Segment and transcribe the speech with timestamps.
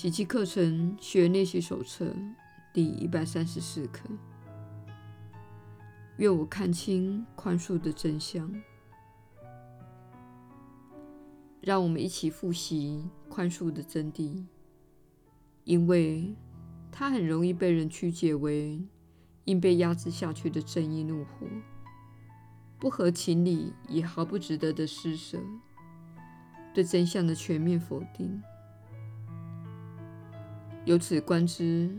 [0.00, 2.10] 奇迹课程学练习手册
[2.72, 4.08] 第一百三十四课。
[6.16, 8.50] 愿我看清宽恕的真相。
[11.60, 14.42] 让我们一起复习宽恕的真谛，
[15.64, 16.34] 因为
[16.90, 18.82] 它很容易被人曲解为
[19.44, 21.46] 应被压制下去的正义怒火，
[22.78, 25.38] 不合情理也毫不值得的施舍，
[26.72, 28.42] 对真相的全面否定。
[30.86, 31.90] 由此观之，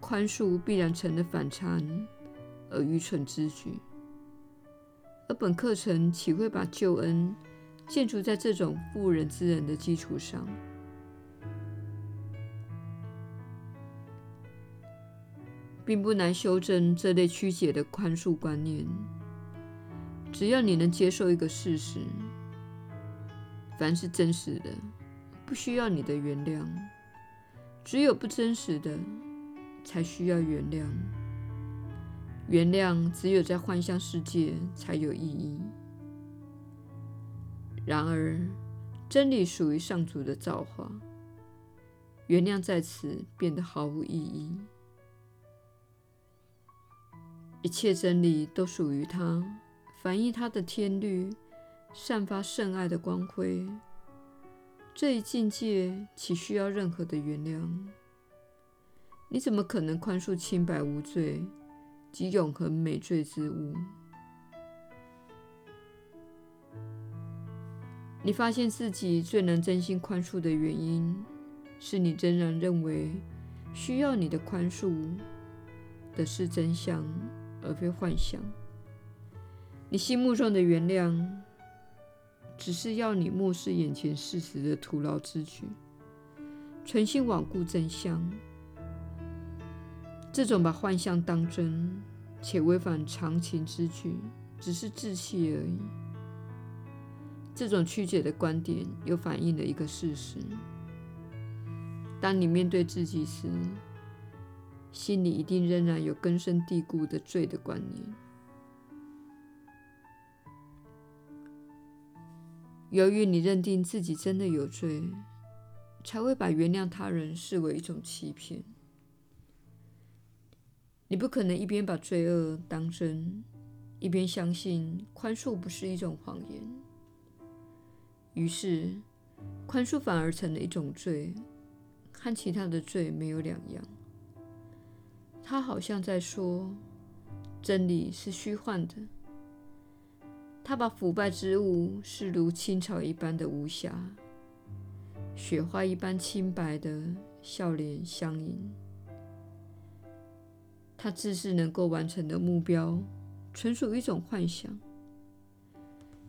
[0.00, 1.82] 宽恕必然成了反常
[2.70, 3.80] 而愚蠢之举，
[5.28, 7.34] 而本课程岂会把救恩
[7.88, 10.46] 建筑在这种妇人之仁的基础上？
[15.84, 18.86] 并不难修正这类曲解的宽恕观念。
[20.32, 22.00] 只要你能接受一个事实：
[23.78, 24.70] 凡是真实的，
[25.44, 26.66] 不需要你的原谅。
[27.86, 28.98] 只有不真实的，
[29.84, 30.84] 才需要原谅。
[32.48, 35.56] 原谅只有在幻象世界才有意义。
[37.86, 38.40] 然而，
[39.08, 40.90] 真理属于上主的造化，
[42.26, 44.58] 原谅在此变得毫无意义。
[47.62, 49.44] 一切真理都属于他，
[50.02, 51.32] 反映他的天律，
[51.94, 53.64] 散发圣爱的光辉。
[54.98, 57.68] 这一境界岂需要任何的原谅？
[59.28, 61.44] 你怎么可能宽恕清白无罪
[62.10, 63.74] 及永恒美罪之物？
[68.22, 71.14] 你发现自己最能真心宽恕的原因，
[71.78, 73.10] 是你仍然认为
[73.74, 75.14] 需要你的宽恕
[76.14, 77.04] 的是真相，
[77.62, 78.40] 而非幻想。
[79.90, 81.22] 你心目中的原谅，
[82.58, 85.64] 只是要你漠视眼前事实的徒劳之举，
[86.84, 88.20] 存心罔顾真相。
[90.32, 92.02] 这种把幻象当真
[92.42, 94.16] 且违反常情之举，
[94.60, 95.78] 只是志气而已。
[97.54, 100.38] 这种曲解的观点又反映了一个事实：
[102.20, 103.48] 当你面对自己时，
[104.92, 108.04] 心里一定仍然有根深蒂固的罪的观念。
[112.96, 115.02] 由于你认定自己真的有罪，
[116.02, 118.64] 才会把原谅他人视为一种欺骗。
[121.08, 123.44] 你不可能一边把罪恶当真，
[124.00, 126.62] 一边相信宽恕不是一种谎言。
[128.32, 128.94] 于是，
[129.66, 131.34] 宽恕反而成了一种罪，
[132.14, 133.84] 和其他的罪没有两样。
[135.44, 136.74] 他好像在说，
[137.60, 138.94] 真理是虚幻的。
[140.68, 143.96] 他把腐败之物视如青草一般的无瑕，
[145.36, 147.00] 雪花一般清白的
[147.40, 148.74] 笑脸相迎。
[150.96, 153.00] 他自视能够完成的目标，
[153.54, 154.76] 纯属一种幻想。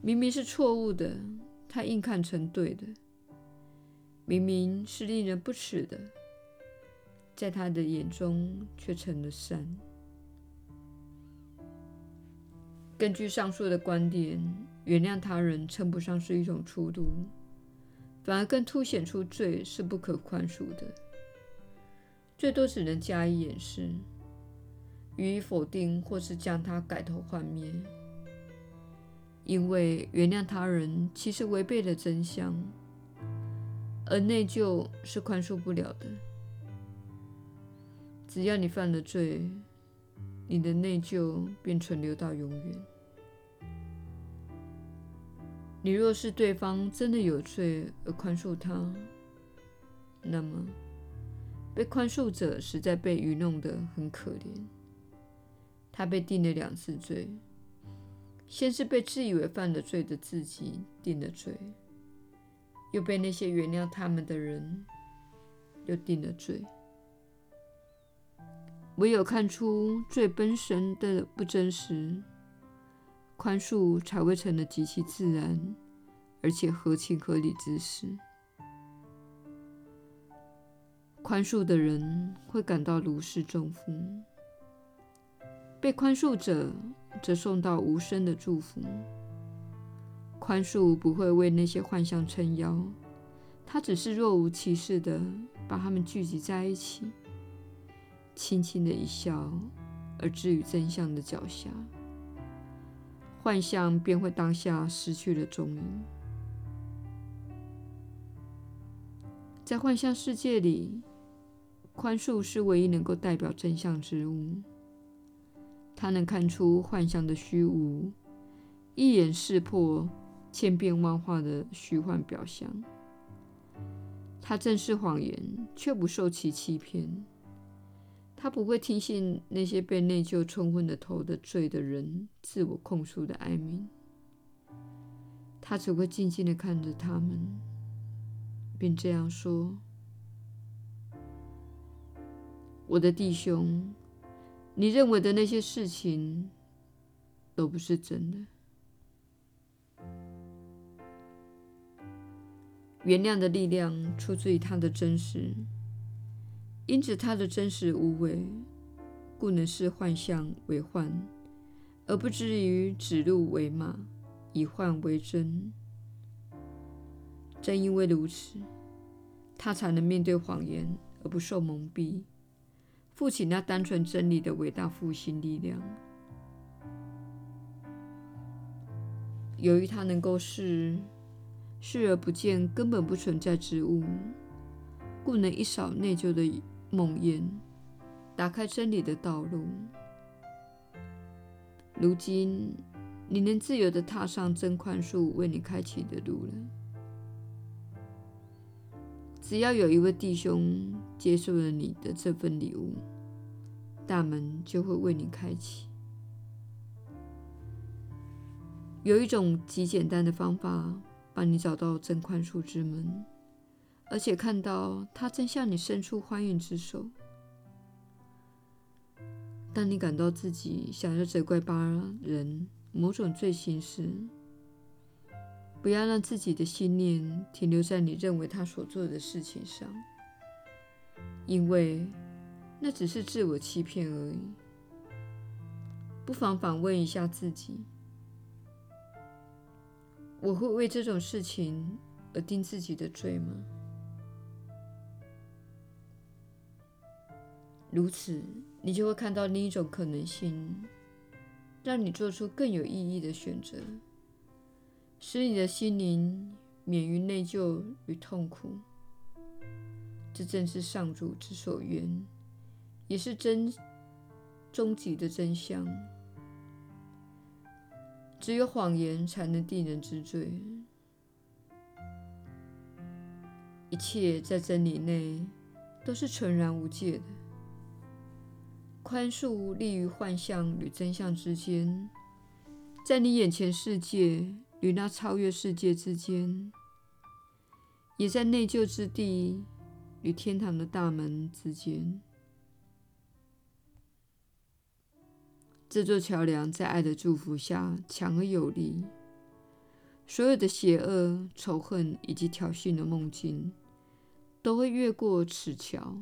[0.03, 1.18] 明明是错误的，
[1.68, 2.86] 他硬看成对的；
[4.28, 6.00] 明明是令人不齿的，
[7.36, 9.66] 在他的眼中却成了善。
[12.97, 14.41] 根据上述的观点，
[14.85, 17.06] 原谅他人称不上是一种出度，
[18.24, 20.84] 反而更凸显出罪是不可宽恕的，
[22.40, 23.90] 最多只能加以掩饰，
[25.16, 27.72] 予以否定，或是将它改头换面。
[29.46, 32.53] 因为原谅他人其实违背了真相，
[34.08, 36.08] 而内疚是宽恕不了的。
[38.28, 39.50] 只要你犯了罪，
[40.47, 42.75] 你的内疚便存留到永远。
[45.88, 48.94] 你若是对方真的有罪而宽恕他，
[50.22, 50.66] 那么
[51.74, 54.66] 被宽恕者实在被愚弄得很可怜。
[55.90, 57.30] 他被定了两次罪，
[58.47, 61.58] 先是被自以为犯了罪的自己定了罪，
[62.91, 64.85] 又被那些原谅他们的人
[65.85, 66.61] 又定了罪。
[68.97, 72.22] 唯有看出罪本身的不真实，
[73.38, 75.58] 宽恕才会成了极其自然
[76.47, 78.08] 而且合情合理之事。
[81.22, 83.91] 宽恕的人会感到如释重负，
[85.82, 86.72] 被宽恕者
[87.22, 88.82] 则受到无声的祝福。
[90.40, 92.82] 宽恕不会为那些幻象撑腰，
[93.66, 95.20] 它只是若无其事地
[95.67, 97.11] 把它们聚集在一起。
[98.35, 99.52] 轻轻的一笑，
[100.17, 101.70] 而置于真相的脚下，
[103.44, 105.84] 幻象便会当下失去了踪影。
[109.67, 111.02] 在幻象世界里，
[111.91, 114.55] 宽恕是唯一能够代表真相之物。
[115.93, 118.09] 它能看出幻象的虚无，
[118.96, 120.08] 一眼识破
[120.53, 122.81] 千变万化的虚幻表象。
[124.41, 127.25] 它正视谎言，却不受其欺骗。
[128.37, 133.85] 他不会听信那些被内疚冲昏了头的罪的人自我控诉的哀鸣，
[135.59, 137.37] 他只会静静的看着他们，
[138.78, 139.78] 并这样说
[142.88, 143.94] ：“我的弟兄，
[144.76, 146.50] 你认为的那些事情
[147.56, 148.38] 都不是真的。
[153.03, 155.53] 原谅的力量出自于他的真实。”
[156.88, 158.40] 因此，他的真实无伪，
[159.38, 161.12] 故能视幻象为幻，
[162.06, 164.00] 而不至于指鹿为马，
[164.53, 165.73] 以幻为真。
[167.67, 168.58] 正因为如此，
[169.58, 170.87] 他才能面对谎言
[171.22, 172.22] 而不受蒙蔽，
[173.14, 175.78] 负起那单纯真理的伟大复兴力量。
[179.58, 180.97] 由于他能够视
[181.81, 184.02] 视而不见根本不存在之物，
[185.25, 187.43] 故能一扫内疚的梦魇，
[188.37, 189.66] 打开真理的道路。
[191.99, 192.73] 如今，
[193.28, 196.53] 你能自由地踏上真宽恕为你开启的路了。
[199.47, 202.96] 只要有一位弟兄接受了你的这份礼物，
[204.05, 205.88] 大门就会为你开启。
[209.03, 210.94] 有一种极简单的方法，
[211.34, 213.23] 帮你找到真宽恕之门。
[214.09, 217.05] 而且看到他正向你伸出欢迎之手。
[219.73, 224.09] 当你感到自己想要责怪他人某种罪行时，
[225.82, 229.88] 不要让自己的心念停留在你认为他所做的事情上，
[231.46, 232.06] 因为
[232.79, 234.40] 那只是自我欺骗而已。
[236.26, 237.85] 不妨反问一下自己：
[240.41, 241.97] 我会为这种事情
[242.34, 243.53] 而定自己的罪吗？
[247.90, 248.44] 如此，
[248.82, 250.84] 你就会看到另一种可能性，
[251.82, 253.78] 让你做出更有意义的选择，
[255.19, 258.77] 使你的心灵免于内疚与痛苦。
[260.34, 262.25] 这正是上主之所愿，
[263.08, 263.74] 也是真
[264.72, 265.88] 终极的真相。
[268.39, 270.51] 只有谎言才能定人之罪，
[273.89, 275.43] 一切在真理内
[276.05, 277.24] 都是纯然无界的。
[279.01, 282.08] 宽恕立于幻象与真相之间，
[283.03, 284.46] 在你眼前世界
[284.79, 286.72] 与那超越世界之间，
[288.18, 289.63] 也在内疚之地
[290.22, 292.22] 与天堂的大门之间。
[295.89, 299.03] 这座桥梁在爱的祝福下强而有力，
[300.27, 303.72] 所有的邪恶、仇恨以及挑衅的梦境
[304.62, 306.18] 都会越过此桥。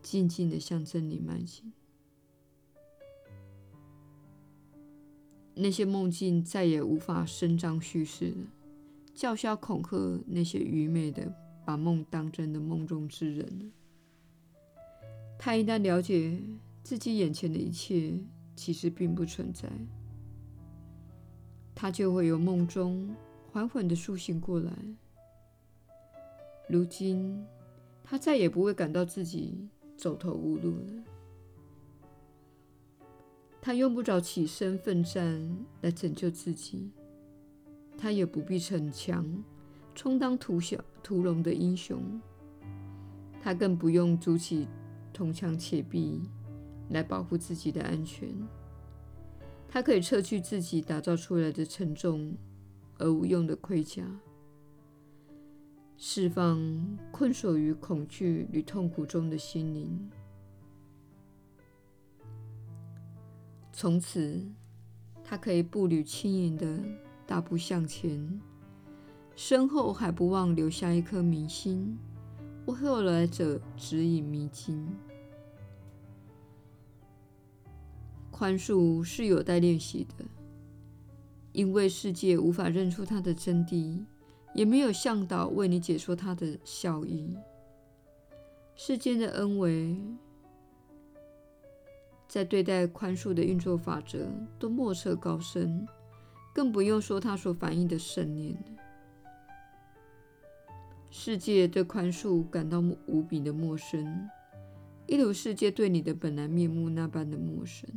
[0.00, 1.72] 静静地向真理迈进。
[5.58, 8.36] 那些梦境再也无法声张叙事了，
[9.14, 11.32] 叫嚣恐吓那些愚昧的
[11.64, 13.72] 把梦当真的梦中之人。
[15.38, 16.38] 他一旦了解
[16.82, 18.12] 自己眼前的一切
[18.54, 19.68] 其实并不存在，
[21.74, 23.16] 他就会由梦中
[23.50, 24.72] 缓缓的苏醒过来。
[26.68, 27.44] 如今，
[28.04, 29.68] 他再也不会感到自己。
[29.96, 30.92] 走投无路了，
[33.66, 35.42] 他用不着起身奋战
[35.80, 36.88] 来拯救自己，
[37.98, 39.26] 他也不必逞强
[39.92, 42.00] 充当屠小屠龙的英雄，
[43.42, 44.68] 他更不用筑起
[45.12, 46.22] 铜墙铁壁
[46.90, 48.28] 来保护自己的安全，
[49.66, 52.36] 他可以撤去自己打造出来的沉重
[52.98, 54.04] 而无用的盔甲。
[55.96, 56.56] 释放
[57.10, 60.08] 困锁于恐惧与痛苦中的心灵。
[63.78, 64.42] 从此，
[65.22, 66.82] 他可以步履轻盈的
[67.26, 68.40] 大步向前，
[69.34, 71.98] 身后还不忘留下一颗明星，
[72.64, 74.88] 为后来者指引迷津。
[78.30, 80.24] 宽恕是有待练习的，
[81.52, 84.02] 因为世界无法认出它的真谛。
[84.54, 87.36] 也没有向导为你解说它的效益。
[88.74, 89.94] 世间的恩为，
[92.36, 95.86] 在对待宽恕的运作法则都莫测高深，
[96.52, 98.54] 更不用说它所反映的圣念。
[101.10, 104.28] 世界对宽恕感到无比的陌生，
[105.06, 107.88] 一如世界对你的本来面目那般的陌生。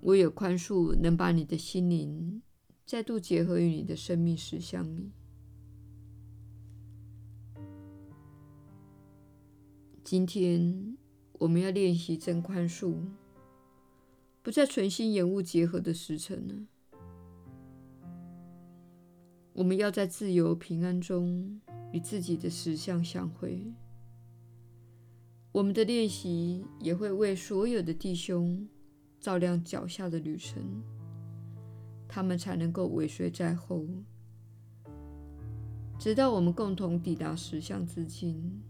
[0.00, 2.40] 唯有宽恕能把你的心灵
[2.86, 5.12] 再度结合于你的生命实相里。
[10.02, 10.93] 今天
[11.38, 12.94] 我们要练习真宽恕，
[14.42, 16.54] 不再存心延误结合的时辰了。
[19.52, 21.60] 我们要在自由平安中
[21.92, 23.72] 与自己的实相相会。
[25.52, 28.68] 我们的练习也会为所有的弟兄
[29.20, 30.82] 照亮脚下的旅程，
[32.08, 33.86] 他们才能够尾随在后，
[35.98, 38.60] 直到我们共同抵达实相之境。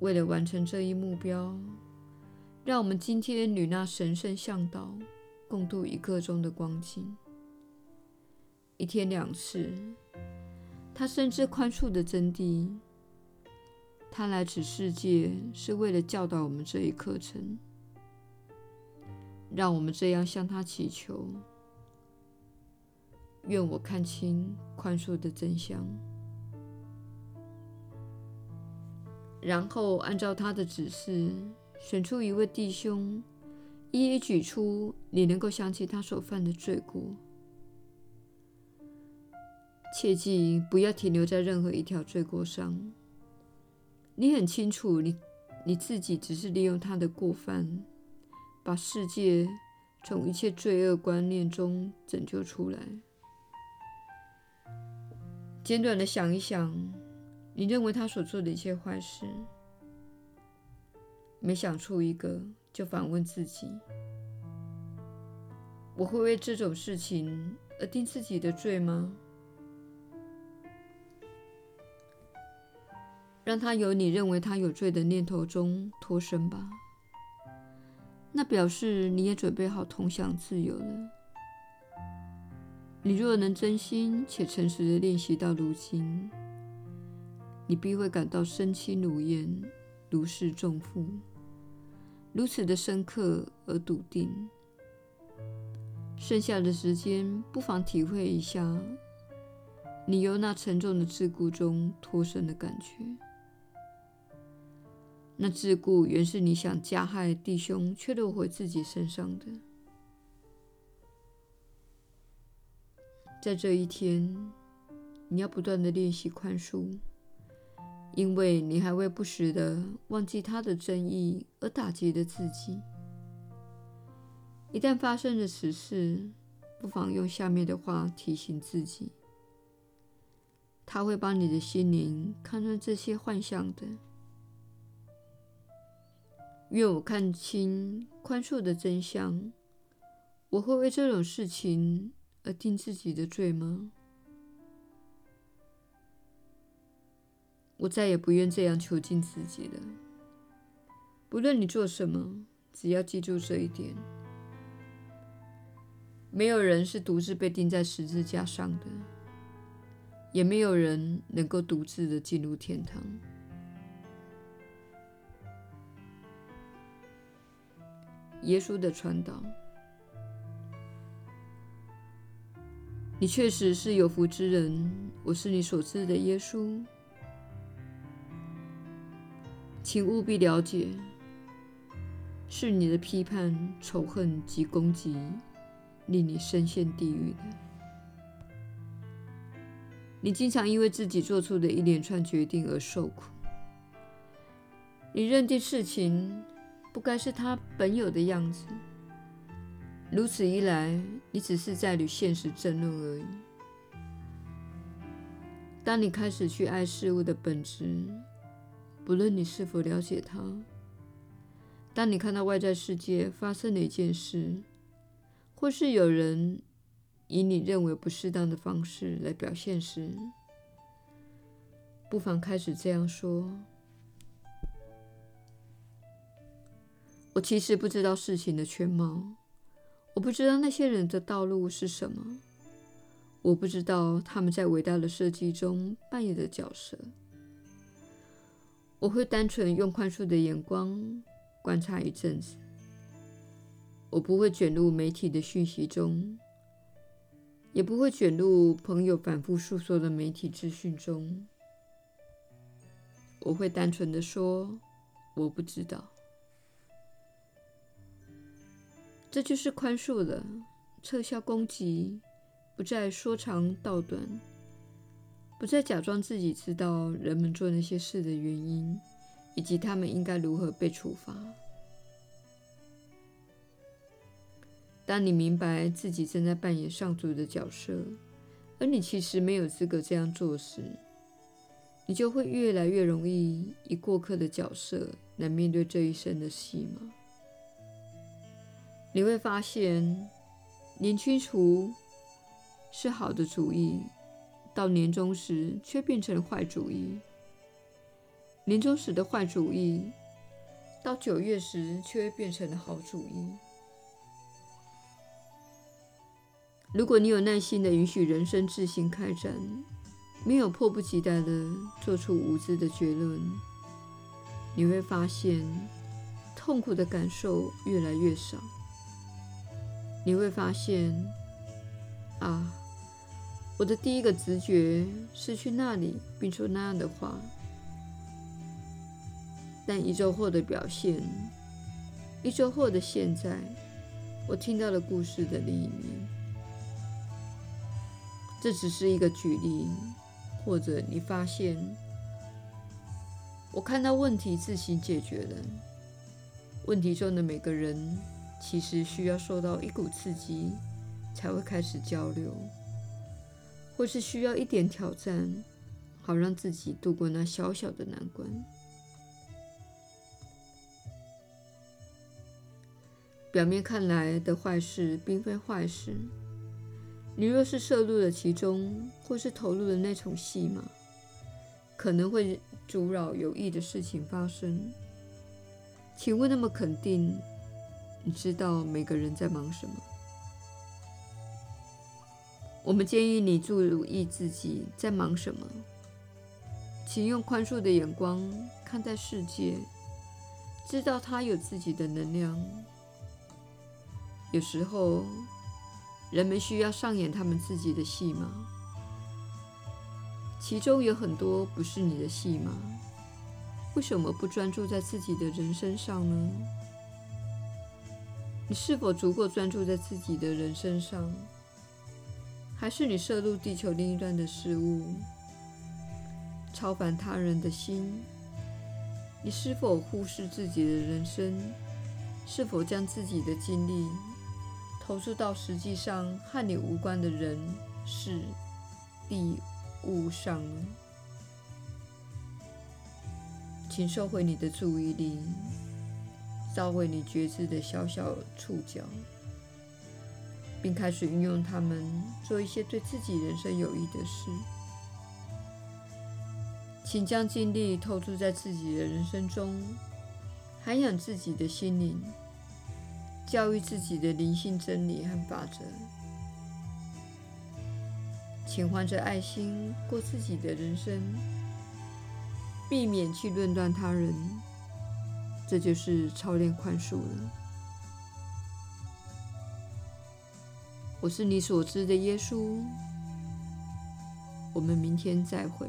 [0.00, 1.58] 为了完成这一目标，
[2.64, 4.94] 让我们今天与那神圣向导。
[5.46, 7.16] 共度一刻钟的光景，
[8.76, 9.70] 一天两次。
[10.92, 12.74] 他深知宽恕的真谛。
[14.10, 17.56] 他来此世界是为了教导我们这一课程。
[19.54, 21.28] 让我们这样向他祈求：
[23.46, 25.86] 愿我看清宽恕的真相，
[29.44, 31.30] 然后按照他的指示，
[31.78, 33.22] 选出一位弟兄。
[33.90, 37.00] 一一举出你能够想起他所犯的罪过，
[39.94, 42.92] 切记不要停留在任何一条罪过上。
[44.16, 45.16] 你很清楚你，
[45.64, 47.84] 你自己只是利用他的过犯，
[48.64, 49.48] 把世界
[50.04, 52.80] 从一切罪恶观念中拯救出来。
[55.62, 56.92] 简短的想一想，
[57.54, 59.26] 你认为他所做的一切坏事，
[61.40, 62.42] 每想出一个。
[62.72, 63.70] 就反问自己：
[65.94, 69.12] 我会为这种事情而定自己的罪吗？
[73.44, 76.68] 让他由你认为他有罪的念头中脱身吧。
[78.32, 81.10] 那表示你也准备好同享自由了。
[83.04, 86.28] 你若能真心且诚实地练习到如今，
[87.66, 89.62] 你必会感到身轻如燕，
[90.10, 91.06] 如释重负。
[92.32, 94.28] 如此的深刻而笃定，
[96.16, 98.80] 剩下的时间不妨体会一下
[100.06, 103.04] 你由那沉重的桎梏中脱身的感觉。
[105.36, 109.46] 那桎梏原是你想加害弟兄，却落回自己身上的。
[113.42, 114.52] 在这一天，
[115.28, 116.98] 你要不断的练习宽恕。
[118.16, 122.80] 因为你还会不时地忘记他的真意而打击了自己。
[124.72, 126.30] 一旦发生了此事，
[126.80, 129.10] 不妨用下面的话提醒自己：
[130.86, 133.86] 他会把你的心灵看穿这些幻象的。
[136.70, 139.52] 愿我看清宽恕的真相，
[140.50, 143.92] 我会为这种事情而定自己的罪吗？
[147.84, 149.78] 我再也不愿这样囚禁自己了。
[151.28, 153.94] 不论你做什么，只要记住这一点：
[156.30, 158.86] 没有人是独自被钉在十字架上的，
[160.32, 163.02] 也没有人能够独自的进入天堂。
[168.44, 169.42] 耶稣的传导，
[173.20, 174.90] 你确实是有福之人。
[175.22, 176.82] 我是你所知的耶稣。
[179.94, 180.88] 请务必了解，
[182.48, 185.16] 是你的批判、仇恨及攻击，
[186.06, 187.44] 令你深陷地狱的。
[190.20, 193.30] 你经常因为自己做出的一连串决定而受苦。
[195.12, 196.42] 你认定事情
[196.92, 198.66] 不该是它本有的样子，
[200.10, 203.24] 如此一来，你只是在与现实争论而已。
[205.84, 208.08] 当你开始去爱事物的本质，
[209.04, 210.42] 不论你是否了解它，
[211.92, 214.62] 当你看到外在世界发生了一件事，
[215.54, 216.62] 或是有人
[217.26, 220.10] 以你认为不适当的方式来表现时，
[222.10, 223.50] 不妨开始这样说
[227.34, 229.22] ：“我其实不知道事情的全貌，
[230.14, 232.38] 我不知道那些人的道路是什么，
[233.42, 236.98] 我不知道他们在伟大的设计中扮演的角色。”
[239.04, 241.22] 我会单纯用宽恕的眼光
[241.62, 242.56] 观察一阵子，
[244.08, 246.38] 我不会卷入媒体的讯息中，
[247.72, 251.46] 也不会卷入朋友反复诉说的媒体资讯中。
[253.40, 254.80] 我会单纯的说
[255.36, 256.02] ：“我不知道。”
[259.30, 260.42] 这就是宽恕了，
[261.02, 262.22] 撤销攻击，
[262.74, 264.18] 不再说长道短，
[265.58, 268.98] 不再假装自己知道人们做那些事的原因，
[269.54, 271.34] 以及他们应该如何被处罚。
[275.06, 277.94] 当你明白自己正在扮演上主的角色，
[278.78, 280.82] 而你其实没有资格这样做时，
[282.06, 287.00] 你就会越来越容易以过客的角色来面对这一生的戏码。
[289.14, 290.28] 你会发现，
[290.98, 291.92] 年轻除
[292.90, 294.00] 是好的主意，
[294.74, 297.20] 到年终时却变成了坏主意；
[298.64, 300.10] 年终时的坏主意，
[301.02, 303.52] 到九月时却变成了好主意。
[306.92, 309.52] 如果你有耐心地允许人生自行开展，
[310.44, 311.68] 没有迫不及待地
[312.02, 313.40] 做出无知的结论，
[314.76, 315.64] 你会发现
[316.54, 318.58] 痛苦的感受越来越少。
[320.26, 321.12] 你会发现，
[322.40, 322.72] 啊，
[323.76, 325.04] 我的第一个直觉
[325.34, 327.34] 是去那里并说那样的话，
[329.84, 331.20] 但一周后的表现，
[332.42, 333.58] 一周后的现在，
[334.48, 336.34] 我听到了故事的另一面。
[338.62, 339.88] 这只是一个举例，
[340.64, 341.76] 或者你发现，
[343.72, 345.56] 我看到问题自行解决了。
[346.86, 348.16] 问题中的每个人
[348.60, 350.70] 其实需要受到一股刺激，
[351.34, 352.54] 才会开始交流，
[353.96, 355.64] 或是需要一点挑战，
[356.20, 358.48] 好让自己度过那小小的难关。
[363.52, 366.16] 表面看来的坏事，并非坏事。
[367.36, 370.82] 你若是涉入了其中，或是投入了那场戏码，
[371.96, 374.92] 可能会阻扰有益的事情发生。
[376.16, 377.36] 请问那么肯定，
[378.24, 379.94] 你知道每个人在忙什么？
[382.84, 385.66] 我们建议你注意自己在忙什么，
[387.08, 388.40] 请用宽恕的眼光
[388.84, 389.78] 看待世界，
[390.88, 392.56] 知道它有自己的能量。
[394.52, 395.24] 有时候。
[396.30, 398.50] 人们需要上演他们自己的戏码，
[400.60, 402.72] 其中有很多不是你的戏码。
[403.94, 406.50] 为什么不专注在自己的人生上呢？
[408.68, 411.32] 你是否足够专注在自己的人生上？
[412.76, 415.02] 还是你涉入地球另一端的事物，
[416.72, 418.22] 超凡他人的心？
[419.42, 421.54] 你是否忽视自己的人生？
[422.46, 424.06] 是否将自己的精力
[425.02, 427.58] 投注到实际上和你无关的人、
[428.04, 428.42] 事、
[429.30, 429.58] 地、
[430.02, 430.82] 物上了，
[433.88, 435.38] 请收回你的注意力，
[436.76, 439.02] 召回你觉知的小小触角，
[440.84, 442.04] 并开始运用它们
[442.46, 444.50] 做一些对自己人生有益的事。
[447.06, 449.82] 请将精力投注在自己的人生中，
[450.84, 452.22] 涵养自己的心灵。
[453.46, 455.84] 教育自己的灵性真理和法则，
[458.66, 461.18] 请怀着爱心过自己的人生，
[462.90, 464.34] 避免去论断他人。
[465.66, 467.63] 这就是操练宽恕了。
[471.24, 472.82] 我是你所知的耶稣。
[474.74, 475.88] 我们明天再会。